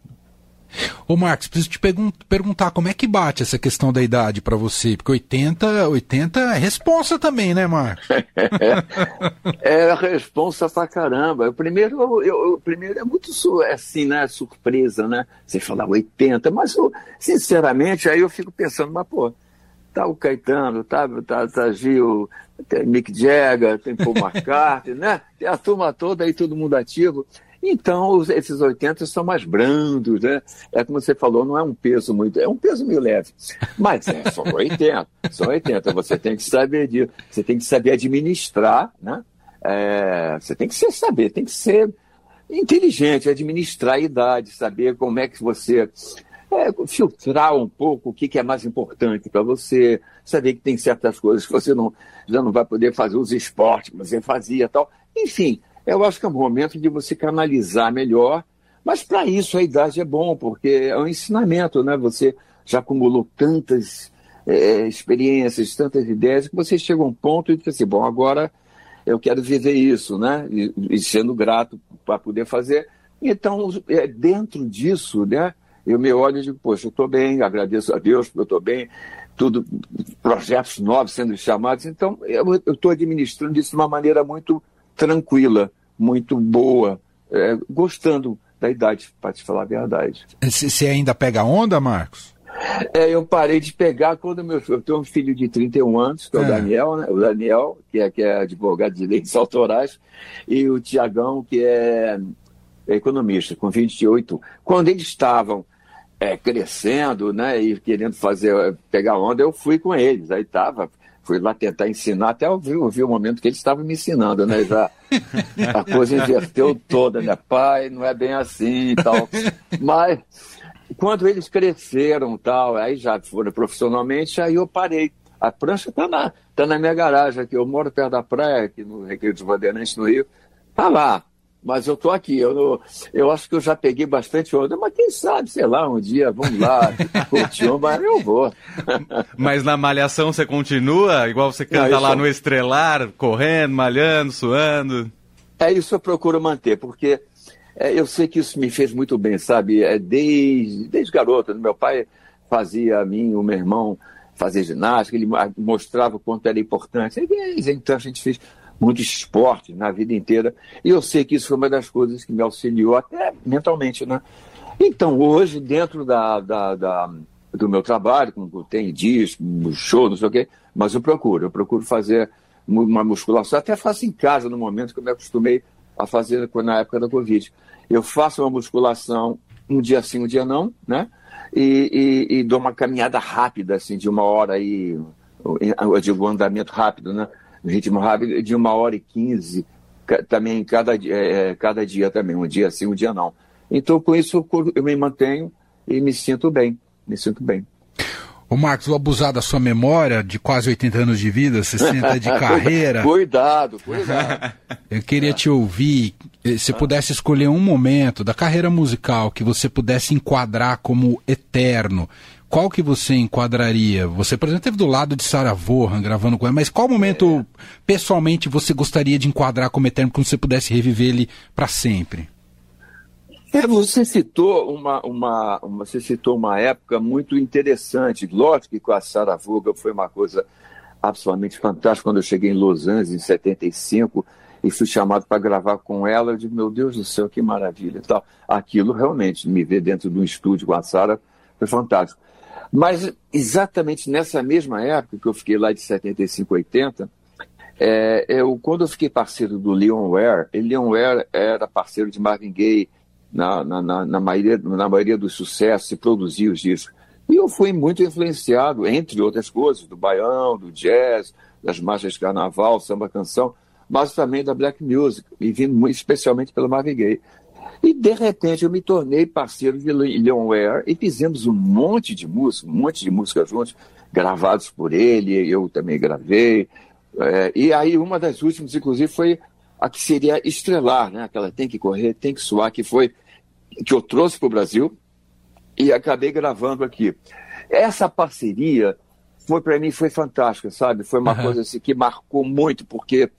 Ô 1.08 1.16
Marcos, 1.16 1.48
preciso 1.48 1.70
te 1.70 1.80
pergun 1.80 2.12
perguntar 2.28 2.72
como 2.72 2.88
é 2.88 2.94
que 2.94 3.06
bate 3.06 3.44
essa 3.44 3.60
questão 3.60 3.94
da 3.94 4.02
idade 4.02 4.42
para 4.42 4.56
você, 4.56 4.98
porque 4.98 5.12
80, 5.12 5.90
80 5.90 6.40
é 6.40 6.58
responsa 6.58 7.20
também, 7.20 7.54
né, 7.54 7.68
Marcos? 7.68 8.08
é 9.62 9.94
responsa 9.94 10.70
pra 10.70 10.88
caramba. 10.88 11.50
O 11.50 11.54
primeiro, 11.54 12.24
eu, 12.24 12.52
eu, 12.52 12.62
primeiro 12.64 13.00
é 13.00 13.04
muito 13.04 13.32
é 13.62 13.74
assim, 13.74 14.06
né, 14.06 14.28
surpresa, 14.28 15.08
né? 15.08 15.28
Você 15.46 15.60
falar 15.60 15.88
80, 15.88 16.50
mas 16.50 16.76
eu, 16.76 16.92
sinceramente, 17.20 18.10
aí 18.10 18.22
eu 18.22 18.30
fico 18.30 18.52
pensando, 18.52 18.92
mas 18.92 19.08
pô, 19.08 19.34
tá 19.94 20.08
o 20.08 20.16
Caetano, 20.16 20.84
tá, 20.84 21.08
tá, 21.26 21.48
tá 21.48 21.72
Gil, 21.72 22.30
tem 22.68 22.86
Mick 22.86 23.14
Jagger, 23.14 23.80
tem 23.80 23.96
Paul 23.96 24.16
McCartney, 24.18 24.96
né? 24.96 25.22
Tem 25.38 25.48
a 25.48 25.58
turma 25.58 25.94
toda 25.94 26.24
aí, 26.24 26.34
todo 26.34 26.56
mundo 26.56 26.76
ativo. 26.76 27.26
Então, 27.62 28.10
os, 28.10 28.30
esses 28.30 28.60
80 28.60 29.06
são 29.06 29.24
mais 29.24 29.46
brandos, 29.46 30.20
né? 30.20 30.42
É 30.72 30.84
como 30.84 31.00
você 31.00 31.16
falou, 31.16 31.46
não 31.46 31.58
é 31.58 31.64
um 31.64 31.74
peso 31.74 32.14
muito, 32.14 32.38
é 32.40 32.48
um 32.48 32.58
peso 32.58 32.86
meio 32.86 33.00
leve. 33.00 33.32
Mas 33.78 34.06
é 34.10 34.30
só 34.32 34.44
80, 34.44 35.08
são 35.32 35.48
80. 35.48 35.94
Você 35.94 36.18
tem 36.18 36.36
que 36.36 36.44
saber 36.44 36.88
disso, 36.88 37.12
você 37.30 37.42
tem 37.42 37.58
que 37.58 37.64
saber 37.64 37.92
administrar, 37.92 38.94
né? 39.02 39.24
É, 39.64 40.38
você 40.42 40.54
tem 40.54 40.68
que 40.68 40.76
ser, 40.76 40.92
saber, 40.92 41.30
tem 41.30 41.46
que 41.46 41.52
ser 41.52 41.90
inteligente, 42.50 43.30
administrar 43.30 43.96
a 43.96 44.00
idade, 44.00 44.52
saber 44.52 44.98
como 44.98 45.20
é 45.20 45.28
que 45.30 45.42
você 45.42 45.90
é, 46.60 46.72
filtrar 46.88 47.56
um 47.56 47.68
pouco 47.68 48.10
o 48.10 48.14
que, 48.14 48.28
que 48.28 48.40
é 48.40 48.44
mais 48.44 48.66
importante 48.66 49.30
para 49.30 49.42
você, 49.42 50.02
saber 50.24 50.54
que 50.54 50.62
tem 50.62 50.78
certas 50.78 51.20
coisas 51.20 51.46
que 51.46 51.52
você 51.52 51.74
não, 51.74 51.94
já 52.28 52.42
não 52.42 52.52
vai 52.52 52.66
poder 52.66 52.94
fazer 52.94 53.18
os 53.18 53.32
esportes 53.32 53.90
que 53.90 53.98
você 53.98 54.22
fazia 54.22 54.70
tal. 54.70 54.90
Enfim, 55.16 55.62
eu 55.86 56.04
acho 56.04 56.20
que 56.20 56.26
é 56.26 56.30
um 56.30 56.34
momento 56.34 56.80
de 56.80 56.90
você 56.90 57.16
canalizar 57.16 57.92
melhor, 57.92 58.44
mas 58.84 59.04
para 59.04 59.26
isso 59.26 59.58
a 59.58 59.64
idade 59.64 60.02
é 60.02 60.06
bom, 60.06 60.36
porque 60.36 60.70
é 60.70 60.98
um 60.98 61.08
ensinamento, 61.08 61.84
né? 61.84 61.96
Você 61.98 62.36
já 62.66 62.80
acumulou 62.80 63.28
tantas 63.36 64.12
é, 64.46 64.88
experiências, 64.88 65.76
tantas 65.76 66.08
ideias, 66.08 66.48
que 66.48 66.56
você 66.56 66.78
chega 66.78 67.02
a 67.02 67.06
um 67.06 67.14
ponto 67.14 67.52
e 67.52 67.58
diz 67.58 67.68
assim, 67.70 67.86
bom, 67.86 68.04
agora 68.04 68.52
eu 69.06 69.20
quero 69.20 69.42
viver 69.42 69.74
isso, 69.74 70.18
né? 70.18 70.48
E, 70.50 70.74
e 70.90 71.00
sendo 71.00 71.34
grato 71.34 71.80
para 72.06 72.20
poder 72.20 72.46
fazer. 72.46 72.88
Então, 73.22 73.70
é, 73.88 74.08
dentro 74.08 74.68
disso, 74.68 75.26
né? 75.26 75.54
Eu 75.86 76.00
me 76.00 76.14
olho 76.14 76.38
e 76.38 76.42
digo, 76.42 76.60
poxa, 76.62 76.88
eu 76.88 76.90
estou 76.90 77.08
bem, 77.08 77.42
agradeço 77.42 77.94
a 77.94 78.00
Deus 78.00 78.28
porque 78.28 78.40
eu 78.40 78.44
estou 78.44 78.62
bem, 78.62 78.90
tudo, 79.36 79.66
projetos 80.22 80.80
novos 80.80 81.12
sendo 81.12 81.36
chamados. 81.38 81.86
Então, 81.86 82.18
eu 82.24 82.56
estou 82.74 82.92
administrando 82.92 83.60
isso 83.60 83.72
de 83.72 83.76
uma 83.76 83.88
maneira 83.88 84.24
muito 84.24 84.62
tranquila, 84.96 85.72
muito 85.98 86.38
boa, 86.38 87.00
é, 87.32 87.58
gostando 87.70 88.38
da 88.60 88.70
idade, 88.70 89.14
para 89.20 89.34
te 89.34 89.44
falar 89.44 89.64
a 89.64 89.66
verdade. 89.66 90.26
Você 90.42 90.88
ainda 90.88 91.14
pega 91.14 91.44
onda, 91.44 91.80
Marcos? 91.82 92.34
É, 92.94 93.10
eu 93.10 93.26
parei 93.26 93.60
de 93.60 93.74
pegar 93.74 94.16
quando 94.16 94.44
meu 94.44 94.62
eu 94.70 94.82
tenho 94.82 95.00
um 95.00 95.04
filho 95.04 95.34
de 95.34 95.50
31 95.50 96.00
anos, 96.00 96.30
que 96.30 96.38
é, 96.38 96.40
é. 96.40 96.44
o 96.44 96.48
Daniel, 96.48 96.98
né? 96.98 97.08
O 97.10 97.20
Daniel, 97.20 97.78
que 97.92 98.00
é, 98.00 98.12
que 98.12 98.22
é 98.22 98.38
advogado 98.38 98.94
de 98.94 99.08
leis 99.08 99.36
autorais, 99.36 100.00
e 100.48 100.70
o 100.70 100.80
Tiagão, 100.80 101.44
que 101.44 101.64
é 101.64 102.20
economista, 102.88 103.56
com 103.56 103.70
28. 103.70 104.40
Quando 104.64 104.90
eles 104.90 105.04
estavam 105.04 105.66
é, 106.20 106.38
crescendo, 106.38 107.34
né, 107.34 107.60
e 107.60 107.80
querendo 107.80 108.16
fazer, 108.16 108.78
pegar 108.90 109.18
onda, 109.18 109.42
eu 109.42 109.52
fui 109.52 109.78
com 109.78 109.94
eles. 109.94 110.32
Aí 110.32 110.44
tava, 110.44 110.90
fui 111.24 111.40
lá 111.40 111.54
tentar 111.54 111.88
ensinar, 111.88 112.30
até 112.30 112.50
ouvi, 112.50 112.76
ouvi 112.76 113.04
o 113.04 113.08
momento 113.08 113.42
que 113.42 113.48
eles 113.48 113.58
estavam 113.58 113.84
me 113.84 113.94
ensinando, 113.94 114.46
né, 114.46 114.64
já 114.64 114.90
a 115.74 115.84
coisa 115.84 116.16
inverteu 116.16 116.80
toda, 116.88 117.22
né, 117.22 117.36
pai, 117.36 117.90
não 117.90 118.06
é 118.06 118.14
bem 118.14 118.34
assim 118.34 118.92
e 118.92 118.96
tal. 118.96 119.30
Mas 119.80 120.20
quando 120.98 121.28
eles 121.28 121.50
cresceram 121.50 122.38
tal, 122.38 122.78
aí 122.78 122.96
já 122.96 123.20
foram 123.20 123.52
profissionalmente, 123.52 124.42
aí 124.42 124.56
eu 124.56 124.68
parei. 124.68 125.12
A 125.40 125.52
prancha 125.52 125.90
está 125.90 126.08
na, 126.08 126.32
tá 126.56 126.66
na 126.66 126.80
minha 126.80 126.94
garagem 126.94 127.44
aqui, 127.44 127.56
eu 127.56 127.66
moro 127.66 127.92
perto 127.92 128.12
da 128.12 128.24
praia, 128.24 128.66
aqui 128.66 128.84
no 128.84 129.04
Recreio 129.04 129.34
dos 129.34 129.44
Bandeirantes, 129.44 129.98
no 129.98 130.08
Rio. 130.08 130.26
Tá 130.74 130.88
lá, 130.88 131.24
mas 131.64 131.88
eu 131.88 131.96
tô 131.96 132.10
aqui. 132.10 132.38
Eu, 132.38 132.82
eu 133.14 133.32
acho 133.32 133.48
que 133.48 133.56
eu 133.56 133.62
já 133.62 133.76
peguei 133.76 134.06
bastante 134.06 134.56
onda, 134.56 134.76
mas 134.76 134.94
quem 134.94 135.10
sabe, 135.10 135.50
sei 135.50 135.66
lá, 135.66 135.90
um 135.90 136.00
dia, 136.00 136.32
vamos 136.32 136.60
lá, 136.60 136.94
curtir 137.30 137.70
uma, 137.70 137.96
eu 137.96 138.20
vou. 138.20 138.54
mas 139.38 139.64
na 139.64 139.78
malhação 139.78 140.32
você 140.32 140.46
continua, 140.46 141.30
igual 141.30 141.52
você 141.52 141.66
canta 141.66 141.90
Não, 141.90 142.02
lá 142.02 142.16
no 142.16 142.28
Estrelar, 142.28 143.10
correndo, 143.18 143.74
malhando, 143.74 144.32
suando? 144.32 145.12
É 145.60 145.72
isso 145.72 145.96
eu 145.96 146.00
procuro 146.00 146.42
manter, 146.42 146.78
porque 146.78 147.22
é, 147.76 147.94
eu 147.94 148.06
sei 148.06 148.28
que 148.28 148.40
isso 148.40 148.60
me 148.60 148.70
fez 148.70 148.94
muito 148.94 149.18
bem, 149.18 149.38
sabe? 149.38 149.82
É, 149.82 149.98
desde, 149.98 150.88
desde 150.88 151.12
garoto, 151.12 151.56
meu 151.56 151.74
pai 151.74 152.06
fazia 152.50 153.00
a 153.00 153.06
mim, 153.06 153.34
o 153.34 153.42
meu 153.42 153.58
irmão, 153.58 153.98
fazer 154.36 154.64
ginástica, 154.64 155.18
ele 155.18 155.28
mostrava 155.58 156.18
o 156.18 156.20
quanto 156.20 156.48
era 156.48 156.60
importante. 156.60 157.20
Então 157.58 157.96
a 157.96 158.00
gente 158.00 158.22
fez 158.22 158.40
muito 158.84 159.02
esporte 159.02 159.74
na 159.74 159.92
vida 159.92 160.14
inteira. 160.14 160.54
E 160.84 160.90
eu 160.90 161.02
sei 161.02 161.24
que 161.24 161.36
isso 161.36 161.48
foi 161.48 161.58
uma 161.58 161.70
das 161.70 161.90
coisas 161.90 162.24
que 162.26 162.34
me 162.34 162.42
auxiliou 162.42 162.96
até 162.96 163.34
mentalmente, 163.46 164.06
né? 164.06 164.22
Então, 164.80 165.20
hoje, 165.20 165.60
dentro 165.60 166.04
da, 166.04 166.40
da, 166.40 166.76
da 166.76 167.14
do 167.54 167.70
meu 167.70 167.84
trabalho, 167.84 168.34
como 168.34 168.64
tem 168.64 168.92
disco, 168.92 169.44
show, 169.74 170.10
não 170.10 170.18
sei 170.18 170.28
o 170.28 170.32
quê, 170.32 170.48
mas 170.76 170.96
eu 170.96 171.02
procuro, 171.02 171.46
eu 171.46 171.52
procuro 171.52 171.84
fazer 171.84 172.30
uma 172.68 173.04
musculação, 173.04 173.60
até 173.60 173.76
faço 173.76 174.06
em 174.06 174.12
casa 174.12 174.50
no 174.50 174.58
momento 174.58 174.94
que 174.94 175.00
eu 175.00 175.04
me 175.04 175.12
acostumei 175.12 175.62
a 175.98 176.08
fazer 176.08 176.50
na 176.64 176.80
época 176.80 177.00
da 177.00 177.10
Covid. 177.10 177.54
Eu 177.90 178.02
faço 178.02 178.42
uma 178.42 178.50
musculação 178.50 179.38
um 179.70 179.82
dia 179.82 180.02
sim, 180.02 180.20
um 180.24 180.28
dia 180.28 180.46
não, 180.46 180.74
né? 180.88 181.08
E, 181.54 182.28
e, 182.30 182.40
e 182.40 182.44
dou 182.44 182.60
uma 182.60 182.74
caminhada 182.74 183.20
rápida, 183.20 183.76
assim, 183.76 183.98
de 183.98 184.10
uma 184.10 184.24
hora 184.24 184.54
aí, 184.54 185.00
eu 185.44 186.02
digo 186.02 186.26
um 186.26 186.30
andamento 186.30 186.74
rápido, 186.74 187.14
né? 187.14 187.28
Ritmo 187.70 188.00
rápido, 188.00 188.42
de 188.42 188.56
uma 188.56 188.74
hora 188.74 188.96
e 188.96 189.00
quinze, 189.00 189.66
também 190.28 190.64
cada, 190.64 190.96
é, 190.96 191.50
é, 191.50 191.56
cada 191.56 191.86
dia 191.86 192.10
também, 192.12 192.36
um 192.36 192.48
dia 192.48 192.70
sim, 192.70 192.88
um 192.88 192.96
dia 192.96 193.14
não. 193.14 193.34
Então, 193.72 194.00
com 194.00 194.16
isso, 194.16 194.46
eu 194.76 194.84
me 194.84 194.96
mantenho 194.96 195.52
e 195.88 196.00
me 196.00 196.14
sinto 196.14 196.52
bem, 196.52 196.78
me 197.08 197.18
sinto 197.18 197.44
bem. 197.44 197.66
Ô 198.54 198.56
Marcos, 198.56 198.86
vou 198.86 198.96
abusar 198.96 199.34
da 199.34 199.42
sua 199.42 199.60
memória 199.60 200.24
de 200.24 200.38
quase 200.38 200.70
80 200.70 200.98
anos 201.00 201.20
de 201.20 201.32
vida, 201.32 201.64
60 201.64 202.20
de 202.20 202.30
carreira. 202.38 203.02
cuidado, 203.02 203.80
cuidado. 203.80 204.54
Eu 204.92 205.02
queria 205.02 205.34
te 205.34 205.50
ouvir, 205.50 206.14
eh, 206.44 206.58
se 206.58 206.72
pudesse 206.72 207.12
escolher 207.12 207.48
um 207.48 207.60
momento 207.60 208.24
da 208.24 208.32
carreira 208.32 208.70
musical 208.70 209.32
que 209.32 209.44
você 209.44 209.68
pudesse 209.68 210.14
enquadrar 210.14 210.78
como 210.84 211.20
eterno, 211.28 212.08
qual 212.54 212.70
que 212.70 212.84
você 212.84 213.16
enquadraria? 213.16 214.06
Você, 214.06 214.38
por 214.38 214.46
exemplo, 214.46 214.60
esteve 214.60 214.78
do 214.78 214.86
lado 214.86 215.16
de 215.16 215.24
Sarah 215.24 215.56
Vaughan 215.56 216.00
gravando 216.04 216.38
com 216.38 216.46
ela, 216.46 216.54
mas 216.54 216.70
qual 216.70 216.88
momento, 216.88 217.40
é. 217.40 217.64
pessoalmente, 217.84 218.48
você 218.48 218.76
gostaria 218.76 219.18
de 219.18 219.28
enquadrar 219.28 219.72
como 219.72 219.88
eterno, 219.88 220.12
como 220.12 220.24
você 220.24 220.38
pudesse 220.38 220.72
reviver 220.72 221.08
ele 221.08 221.30
para 221.56 221.68
sempre? 221.68 222.30
É, 223.52 223.66
você 223.66 224.06
citou 224.06 224.72
uma, 224.72 225.02
uma, 225.02 225.60
uma, 225.64 225.84
você 225.84 226.00
citou 226.00 226.38
uma 226.38 226.60
época 226.60 227.00
muito 227.00 227.36
interessante. 227.36 228.30
Lógico 228.32 228.76
que 228.76 228.80
com 228.80 228.92
a 228.92 229.02
Sarah 229.02 229.36
Vaughan 229.36 229.74
foi 229.74 229.92
uma 229.92 230.08
coisa 230.08 230.46
absolutamente 231.02 231.58
fantástica. 231.58 232.08
Quando 232.08 232.18
eu 232.18 232.24
cheguei 232.24 232.52
em 232.52 232.54
Los 232.54 232.88
Angeles, 232.88 233.10
em 233.10 233.18
75, 233.18 234.24
e 234.64 234.70
fui 234.70 234.86
chamado 234.86 235.26
para 235.26 235.40
gravar 235.40 235.80
com 235.80 236.06
ela, 236.06 236.34
eu 236.34 236.38
digo, 236.38 236.56
meu 236.56 236.70
Deus 236.70 236.98
do 236.98 237.04
céu, 237.04 237.28
que 237.28 237.42
maravilha. 237.42 238.00
Tal. 238.06 238.24
Aquilo 238.48 238.94
realmente, 238.94 239.50
me 239.50 239.64
ver 239.64 239.82
dentro 239.82 240.08
de 240.08 240.20
um 240.20 240.24
estúdio 240.24 240.68
com 240.68 240.74
a 240.74 240.84
Sarah, 240.84 241.18
foi 241.58 241.68
fantástico. 241.68 242.22
Mas 242.76 243.14
exatamente 243.32 244.10
nessa 244.10 244.42
mesma 244.42 244.84
época, 244.84 245.20
que 245.22 245.28
eu 245.28 245.34
fiquei 245.34 245.60
lá 245.60 245.72
de 245.72 245.80
75, 245.80 246.56
80, 246.56 247.08
é, 247.80 248.26
eu, 248.28 248.58
quando 248.60 248.82
eu 248.82 248.88
fiquei 248.88 249.08
parceiro 249.08 249.60
do 249.60 249.72
Leon 249.72 250.10
Ware, 250.10 250.48
Leon 250.52 250.90
Ware 250.90 251.28
era 251.32 251.68
parceiro 251.68 252.10
de 252.10 252.20
Marvin 252.20 252.52
Gaye 252.52 252.90
na, 253.32 253.64
na, 253.64 253.80
na, 253.80 254.06
na, 254.06 254.20
maioria, 254.20 254.58
na 254.58 254.90
maioria 254.90 255.16
dos 255.16 255.34
sucessos 255.34 255.92
e 255.92 255.96
produzia 255.96 256.52
os 256.52 256.60
discos. 256.60 256.92
E 257.30 257.36
eu 257.36 257.48
fui 257.48 257.72
muito 257.72 258.02
influenciado, 258.02 258.88
entre 258.88 259.22
outras 259.22 259.52
coisas, 259.52 259.86
do 259.86 259.96
baião, 259.96 260.58
do 260.58 260.72
jazz, 260.72 261.32
das 261.64 261.80
marchas 261.80 262.14
de 262.14 262.20
carnaval, 262.20 262.80
samba 262.80 263.08
canção, 263.08 263.54
mas 263.88 264.16
também 264.16 264.44
da 264.44 264.56
black 264.56 264.84
music, 264.84 265.28
e 265.40 265.52
vindo 265.52 265.88
especialmente 265.88 266.52
pelo 266.52 266.68
Marvin 266.68 266.96
Gaye. 266.96 267.22
E, 267.82 267.94
de 267.94 268.14
repente, 268.14 268.64
eu 268.64 268.70
me 268.70 268.82
tornei 268.82 269.26
parceiro 269.26 269.78
de 269.78 269.92
Leon 269.92 270.48
Ware 270.48 270.84
e 270.88 270.96
fizemos 270.96 271.46
um 271.46 271.54
monte 271.54 272.16
de 272.16 272.28
música, 272.28 272.68
um 272.68 272.74
monte 272.74 273.04
de 273.04 273.12
música 273.12 273.46
juntos, 273.46 273.76
gravados 274.12 274.70
por 274.70 274.94
ele, 274.94 275.50
eu 275.50 275.68
também 275.70 276.00
gravei. 276.00 276.68
É, 277.20 277.52
e 277.56 277.74
aí, 277.74 277.98
uma 277.98 278.20
das 278.20 278.42
últimas, 278.42 278.74
inclusive, 278.74 279.12
foi 279.12 279.40
a 279.80 279.90
que 279.90 280.02
seria 280.02 280.42
estrelar, 280.48 281.12
né? 281.12 281.24
Aquela 281.24 281.52
tem 281.52 281.68
que 281.68 281.78
correr, 281.78 282.14
tem 282.14 282.34
que 282.34 282.42
suar, 282.42 282.72
que 282.72 282.84
foi 282.84 283.14
que 283.86 283.94
eu 283.94 284.02
trouxe 284.02 284.40
para 284.40 284.48
o 284.48 284.50
Brasil 284.50 284.98
e 285.78 285.92
acabei 285.92 286.32
gravando 286.32 286.84
aqui. 286.84 287.14
Essa 287.70 288.08
parceria 288.08 288.96
foi 289.46 289.62
para 289.62 289.80
mim 289.80 289.92
foi 289.92 290.10
fantástica, 290.10 290.72
sabe? 290.72 291.04
Foi 291.04 291.20
uma 291.20 291.36
uhum. 291.36 291.44
coisa 291.44 291.62
assim, 291.62 291.80
que 291.80 291.94
marcou 291.94 292.46
muito, 292.46 292.86
porque 292.86 293.30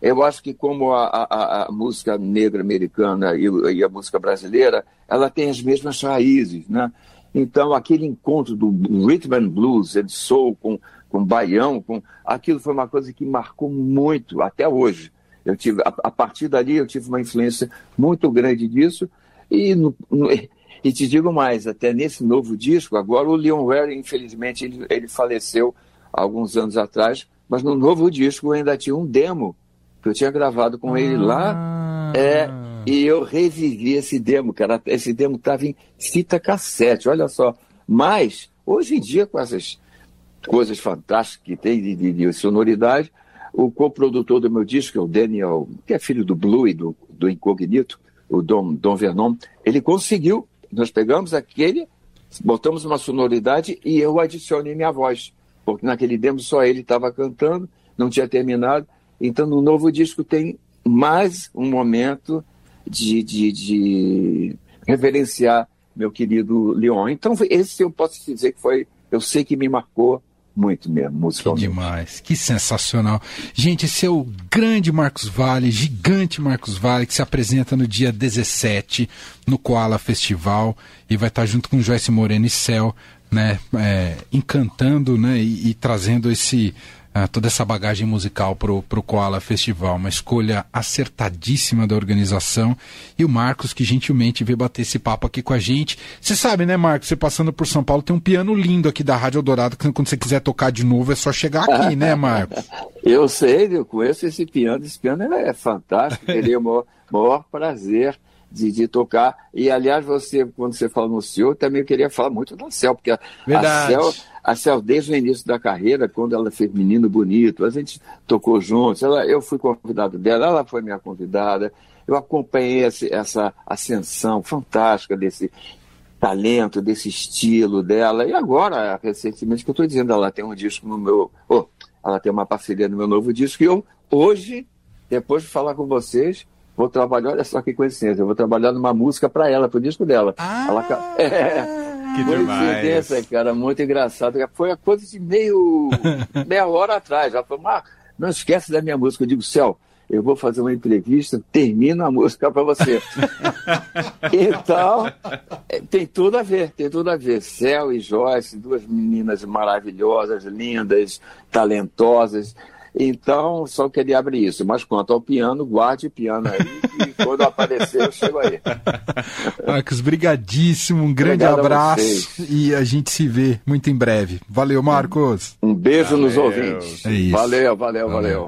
eu 0.00 0.22
acho 0.22 0.42
que 0.42 0.54
como 0.54 0.92
a, 0.92 1.06
a, 1.06 1.66
a 1.66 1.72
música 1.72 2.16
negra 2.16 2.60
americana 2.60 3.34
e, 3.36 3.46
e, 3.74 3.82
a 3.82 3.88
música 3.88 4.18
brasileira, 4.18 4.84
ela 5.08 5.28
tem 5.28 5.50
as 5.50 5.60
mesmas 5.60 6.00
raízes, 6.00 6.68
né? 6.68 6.92
Então, 7.34 7.72
aquele 7.72 8.06
encontro 8.06 8.56
do 8.56 8.70
rhythm 9.06 9.34
and 9.34 9.48
blues 9.48 9.96
and 9.96 10.08
soul 10.08 10.56
com, 10.56 10.78
com 11.08 11.24
baião, 11.24 11.80
com, 11.82 12.02
aquilo 12.24 12.58
foi 12.58 12.72
uma 12.72 12.88
coisa 12.88 13.12
que 13.12 13.24
marcou 13.24 13.70
muito, 13.70 14.40
até 14.40 14.66
hoje. 14.66 15.12
Eu 15.44 15.56
tive, 15.56 15.82
a, 15.82 15.92
a 16.04 16.10
partir 16.10 16.48
dali, 16.48 16.76
eu 16.76 16.86
tive 16.86 17.08
uma 17.08 17.20
influência 17.20 17.70
muito 17.96 18.30
grande 18.30 18.66
disso. 18.66 19.08
E, 19.50 19.74
no, 19.74 19.94
no, 20.10 20.30
e 20.32 20.92
te 20.92 21.06
digo 21.06 21.32
mais, 21.32 21.66
até 21.66 21.92
nesse 21.92 22.24
novo 22.24 22.56
disco, 22.56 22.96
agora 22.96 23.28
o 23.28 23.36
Leon 23.36 23.64
Ware, 23.64 23.94
infelizmente, 23.94 24.64
ele, 24.64 24.86
ele 24.88 25.08
faleceu 25.08 25.74
alguns 26.12 26.56
anos 26.56 26.76
atrás, 26.76 27.28
mas 27.48 27.62
no 27.62 27.74
novo 27.74 28.10
disco 28.10 28.52
ainda 28.52 28.76
tinha 28.76 28.96
um 28.96 29.06
demo 29.06 29.54
que 30.02 30.08
eu 30.08 30.14
tinha 30.14 30.30
gravado 30.30 30.78
com 30.78 30.94
ah. 30.94 31.00
ele 31.00 31.16
lá. 31.16 31.54
Ah. 31.56 32.12
É, 32.16 32.48
e 32.86 33.04
eu 33.04 33.22
revivi 33.22 33.94
esse 33.94 34.18
demo, 34.18 34.52
cara. 34.52 34.80
Esse 34.86 35.12
demo 35.12 35.36
estava 35.36 35.66
em 35.66 35.76
fita 35.98 36.40
cassete, 36.40 37.08
olha 37.08 37.28
só. 37.28 37.54
Mas, 37.86 38.50
hoje 38.64 38.96
em 38.96 39.00
dia, 39.00 39.26
com 39.26 39.38
essas 39.38 39.78
coisas 40.46 40.78
fantásticas 40.78 41.44
que 41.44 41.56
tem 41.56 41.82
de, 41.82 41.94
de, 41.94 42.12
de 42.12 42.32
sonoridade, 42.32 43.12
o 43.52 43.70
coprodutor 43.70 44.40
do 44.40 44.50
meu 44.50 44.64
disco, 44.64 44.92
que 44.92 44.98
é 44.98 45.00
o 45.00 45.06
Daniel, 45.06 45.68
que 45.86 45.94
é 45.94 45.98
filho 45.98 46.24
do 46.24 46.34
Blue 46.34 46.68
e 46.68 46.74
do, 46.74 46.94
do 47.10 47.28
Incognito, 47.28 47.98
o 48.28 48.42
Dom, 48.42 48.74
Dom 48.74 48.94
Vernon, 48.94 49.34
ele 49.64 49.80
conseguiu. 49.80 50.46
Nós 50.70 50.90
pegamos 50.90 51.32
aquele, 51.32 51.88
botamos 52.44 52.84
uma 52.84 52.98
sonoridade 52.98 53.78
e 53.84 53.98
eu 53.98 54.20
adicionei 54.20 54.74
minha 54.74 54.92
voz, 54.92 55.32
porque 55.64 55.84
naquele 55.84 56.18
demo 56.18 56.38
só 56.40 56.62
ele 56.62 56.80
estava 56.80 57.10
cantando, 57.10 57.68
não 57.96 58.10
tinha 58.10 58.28
terminado. 58.28 58.86
Então, 59.20 59.46
no 59.46 59.60
novo 59.60 59.90
disco 59.90 60.22
tem 60.22 60.58
mais 60.84 61.50
um 61.54 61.68
momento 61.68 62.44
de, 62.88 63.22
de, 63.22 63.52
de 63.52 64.56
reverenciar 64.86 65.68
meu 65.94 66.10
querido 66.10 66.72
Leon. 66.72 67.08
Então, 67.08 67.34
esse 67.50 67.82
eu 67.82 67.90
posso 67.90 68.24
dizer 68.24 68.52
que 68.52 68.60
foi, 68.60 68.86
eu 69.10 69.20
sei 69.20 69.44
que 69.44 69.56
me 69.56 69.68
marcou 69.68 70.22
muito 70.58 70.90
mesmo, 70.90 71.18
musicalmente. 71.18 71.62
Que 71.62 71.68
demais, 71.68 72.20
que 72.20 72.36
sensacional. 72.36 73.22
Gente, 73.54 73.86
esse 73.86 74.04
é 74.04 74.10
o 74.10 74.26
grande 74.50 74.90
Marcos 74.90 75.28
Vale, 75.28 75.70
gigante 75.70 76.40
Marcos 76.40 76.76
Vale, 76.76 77.06
que 77.06 77.14
se 77.14 77.22
apresenta 77.22 77.76
no 77.76 77.86
dia 77.86 78.10
17 78.10 79.08
no 79.46 79.56
Koala 79.56 79.98
Festival 79.98 80.76
e 81.08 81.16
vai 81.16 81.28
estar 81.28 81.46
junto 81.46 81.68
com 81.68 81.80
Joyce 81.80 82.10
Moreno 82.10 82.46
e 82.46 82.50
Céu, 82.50 82.94
né, 83.30 83.60
é, 83.74 84.16
encantando 84.32 85.16
né, 85.16 85.38
e, 85.38 85.68
e 85.68 85.74
trazendo 85.74 86.30
esse 86.30 86.74
ah, 87.24 87.26
toda 87.26 87.48
essa 87.48 87.64
bagagem 87.64 88.06
musical 88.06 88.54
para 88.54 88.72
o 88.72 89.02
Koala 89.02 89.40
Festival. 89.40 89.96
Uma 89.96 90.08
escolha 90.08 90.64
acertadíssima 90.72 91.86
da 91.86 91.96
organização. 91.96 92.76
E 93.18 93.24
o 93.24 93.28
Marcos, 93.28 93.72
que 93.72 93.82
gentilmente 93.82 94.44
veio 94.44 94.56
bater 94.56 94.82
esse 94.82 94.98
papo 94.98 95.26
aqui 95.26 95.42
com 95.42 95.52
a 95.52 95.58
gente. 95.58 95.98
Você 96.20 96.36
sabe, 96.36 96.64
né, 96.64 96.76
Marcos? 96.76 97.08
Você 97.08 97.16
passando 97.16 97.52
por 97.52 97.66
São 97.66 97.82
Paulo, 97.82 98.02
tem 98.02 98.14
um 98.14 98.20
piano 98.20 98.54
lindo 98.54 98.88
aqui 98.88 99.02
da 99.02 99.16
Rádio 99.16 99.38
Eldorado, 99.38 99.76
que 99.76 99.90
quando 99.90 100.08
você 100.08 100.16
quiser 100.16 100.40
tocar 100.40 100.70
de 100.70 100.84
novo 100.84 101.10
é 101.10 101.16
só 101.16 101.32
chegar 101.32 101.64
aqui, 101.64 101.94
né, 101.96 102.14
Marcos? 102.14 102.64
Eu 103.02 103.28
sei, 103.28 103.68
eu 103.76 103.84
conheço 103.84 104.26
esse 104.26 104.46
piano. 104.46 104.84
Esse 104.84 104.98
piano 104.98 105.24
é 105.34 105.52
fantástico. 105.52 106.24
Teria 106.26 106.58
o 106.58 106.62
maior, 106.62 106.84
maior 107.10 107.44
prazer 107.50 108.16
de, 108.50 108.70
de, 108.70 108.88
tocar. 108.88 109.36
E, 109.52 109.70
aliás, 109.70 110.04
você, 110.04 110.46
quando 110.56 110.72
você 110.72 110.88
fala 110.88 111.08
no 111.08 111.20
senhor, 111.20 111.56
também 111.56 111.80
eu 111.80 111.86
queria 111.86 112.08
falar 112.08 112.30
muito 112.30 112.56
da 112.56 112.70
Cel, 112.70 112.94
porque 112.94 113.10
a, 113.10 113.18
a 113.48 113.86
Cel, 113.86 114.14
a 114.48 114.56
Cel, 114.56 114.80
desde 114.80 115.12
o 115.12 115.14
início 115.14 115.46
da 115.46 115.58
carreira, 115.58 116.08
quando 116.08 116.34
ela 116.34 116.50
fez 116.50 116.72
Menino 116.72 117.06
Bonito, 117.06 117.66
a 117.66 117.70
gente 117.70 118.00
tocou 118.26 118.58
juntos, 118.62 119.02
ela, 119.02 119.26
eu 119.26 119.42
fui 119.42 119.58
convidado 119.58 120.16
dela, 120.18 120.46
ela 120.46 120.64
foi 120.64 120.80
minha 120.80 120.98
convidada, 120.98 121.70
eu 122.06 122.16
acompanhei 122.16 122.86
esse, 122.86 123.12
essa 123.12 123.52
ascensão 123.66 124.42
fantástica 124.42 125.14
desse 125.14 125.52
talento, 126.18 126.80
desse 126.80 127.10
estilo 127.10 127.82
dela. 127.82 128.24
E 128.24 128.32
agora, 128.32 128.98
recentemente, 129.02 129.62
que 129.62 129.68
eu 129.68 129.72
estou 129.72 129.86
dizendo, 129.86 130.14
ela 130.14 130.30
tem 130.30 130.42
um 130.42 130.54
disco 130.54 130.88
no 130.88 130.96
meu. 130.96 131.30
Oh, 131.46 131.66
ela 132.02 132.18
tem 132.18 132.32
uma 132.32 132.46
parceria 132.46 132.88
no 132.88 132.96
meu 132.96 133.06
novo 133.06 133.34
disco, 133.34 133.62
e 133.62 133.66
eu, 133.66 133.84
hoje, 134.10 134.66
depois 135.10 135.42
de 135.42 135.50
falar 135.50 135.74
com 135.74 135.84
vocês, 135.84 136.46
vou 136.74 136.88
trabalhar, 136.88 137.32
olha 137.32 137.44
só 137.44 137.60
que 137.60 137.74
coincidência, 137.74 138.22
eu 138.22 138.26
vou 138.26 138.34
trabalhar 138.34 138.72
numa 138.72 138.94
música 138.94 139.28
para 139.28 139.50
ela, 139.50 139.68
pro 139.68 139.78
disco 139.78 140.06
dela. 140.06 140.34
Ah, 140.38 140.66
ela, 140.70 141.14
é, 141.20 141.87
que 142.24 142.24
coincidência, 142.24 143.24
cara, 143.24 143.54
muito 143.54 143.82
engraçado. 143.82 144.38
Foi 144.54 144.70
a 144.70 144.76
coisa 144.76 145.06
de 145.06 145.18
meio, 145.18 145.90
meia 146.46 146.66
hora 146.66 146.96
atrás. 146.96 147.34
Ela 147.34 147.44
falou, 147.44 147.66
ah, 147.68 147.82
não 148.18 148.28
esquece 148.28 148.72
da 148.72 148.82
minha 148.82 148.96
música. 148.96 149.24
Eu 149.24 149.28
digo, 149.28 149.42
Céu, 149.42 149.78
eu 150.08 150.22
vou 150.22 150.34
fazer 150.34 150.62
uma 150.62 150.72
entrevista, 150.72 151.40
termino 151.52 152.04
a 152.04 152.10
música 152.10 152.50
para 152.50 152.62
você. 152.62 153.00
então, 154.32 155.06
é, 155.68 155.80
tem 155.80 156.06
tudo 156.06 156.38
a 156.38 156.42
ver, 156.42 156.70
tem 156.70 156.88
tudo 156.88 157.10
a 157.10 157.16
ver. 157.16 157.42
Céu 157.42 157.92
e 157.92 158.00
Joyce, 158.00 158.56
duas 158.56 158.84
meninas 158.86 159.44
maravilhosas, 159.44 160.44
lindas, 160.44 161.20
talentosas. 161.50 162.56
Então, 162.98 163.66
só 163.66 163.88
queria 163.88 164.18
abrir 164.18 164.46
isso. 164.46 164.64
Mas 164.64 164.84
quanto 164.84 165.12
ao 165.12 165.20
piano, 165.20 165.64
guarde 165.64 166.06
o 166.06 166.10
piano 166.10 166.48
aí 166.48 167.06
e 167.06 167.12
quando 167.24 167.42
aparecer 167.42 168.02
eu 168.02 168.12
chego 168.12 168.38
aí. 168.38 168.60
Marcos, 169.66 170.00
brigadíssimo, 170.00 171.02
um 171.02 171.12
grande 171.12 171.44
Obrigado 171.44 171.60
abraço 171.60 172.30
a 172.40 172.44
e 172.48 172.74
a 172.74 172.84
gente 172.84 173.10
se 173.10 173.26
vê 173.26 173.60
muito 173.66 173.90
em 173.90 173.96
breve. 173.96 174.40
Valeu, 174.48 174.82
Marcos. 174.82 175.56
Um 175.62 175.74
beijo 175.74 176.10
valeu. 176.10 176.24
nos 176.24 176.36
ouvintes. 176.36 177.04
É 177.06 177.12
isso. 177.12 177.32
valeu, 177.32 177.76
valeu. 177.76 178.08
valeu. 178.08 178.10
valeu. 178.10 178.46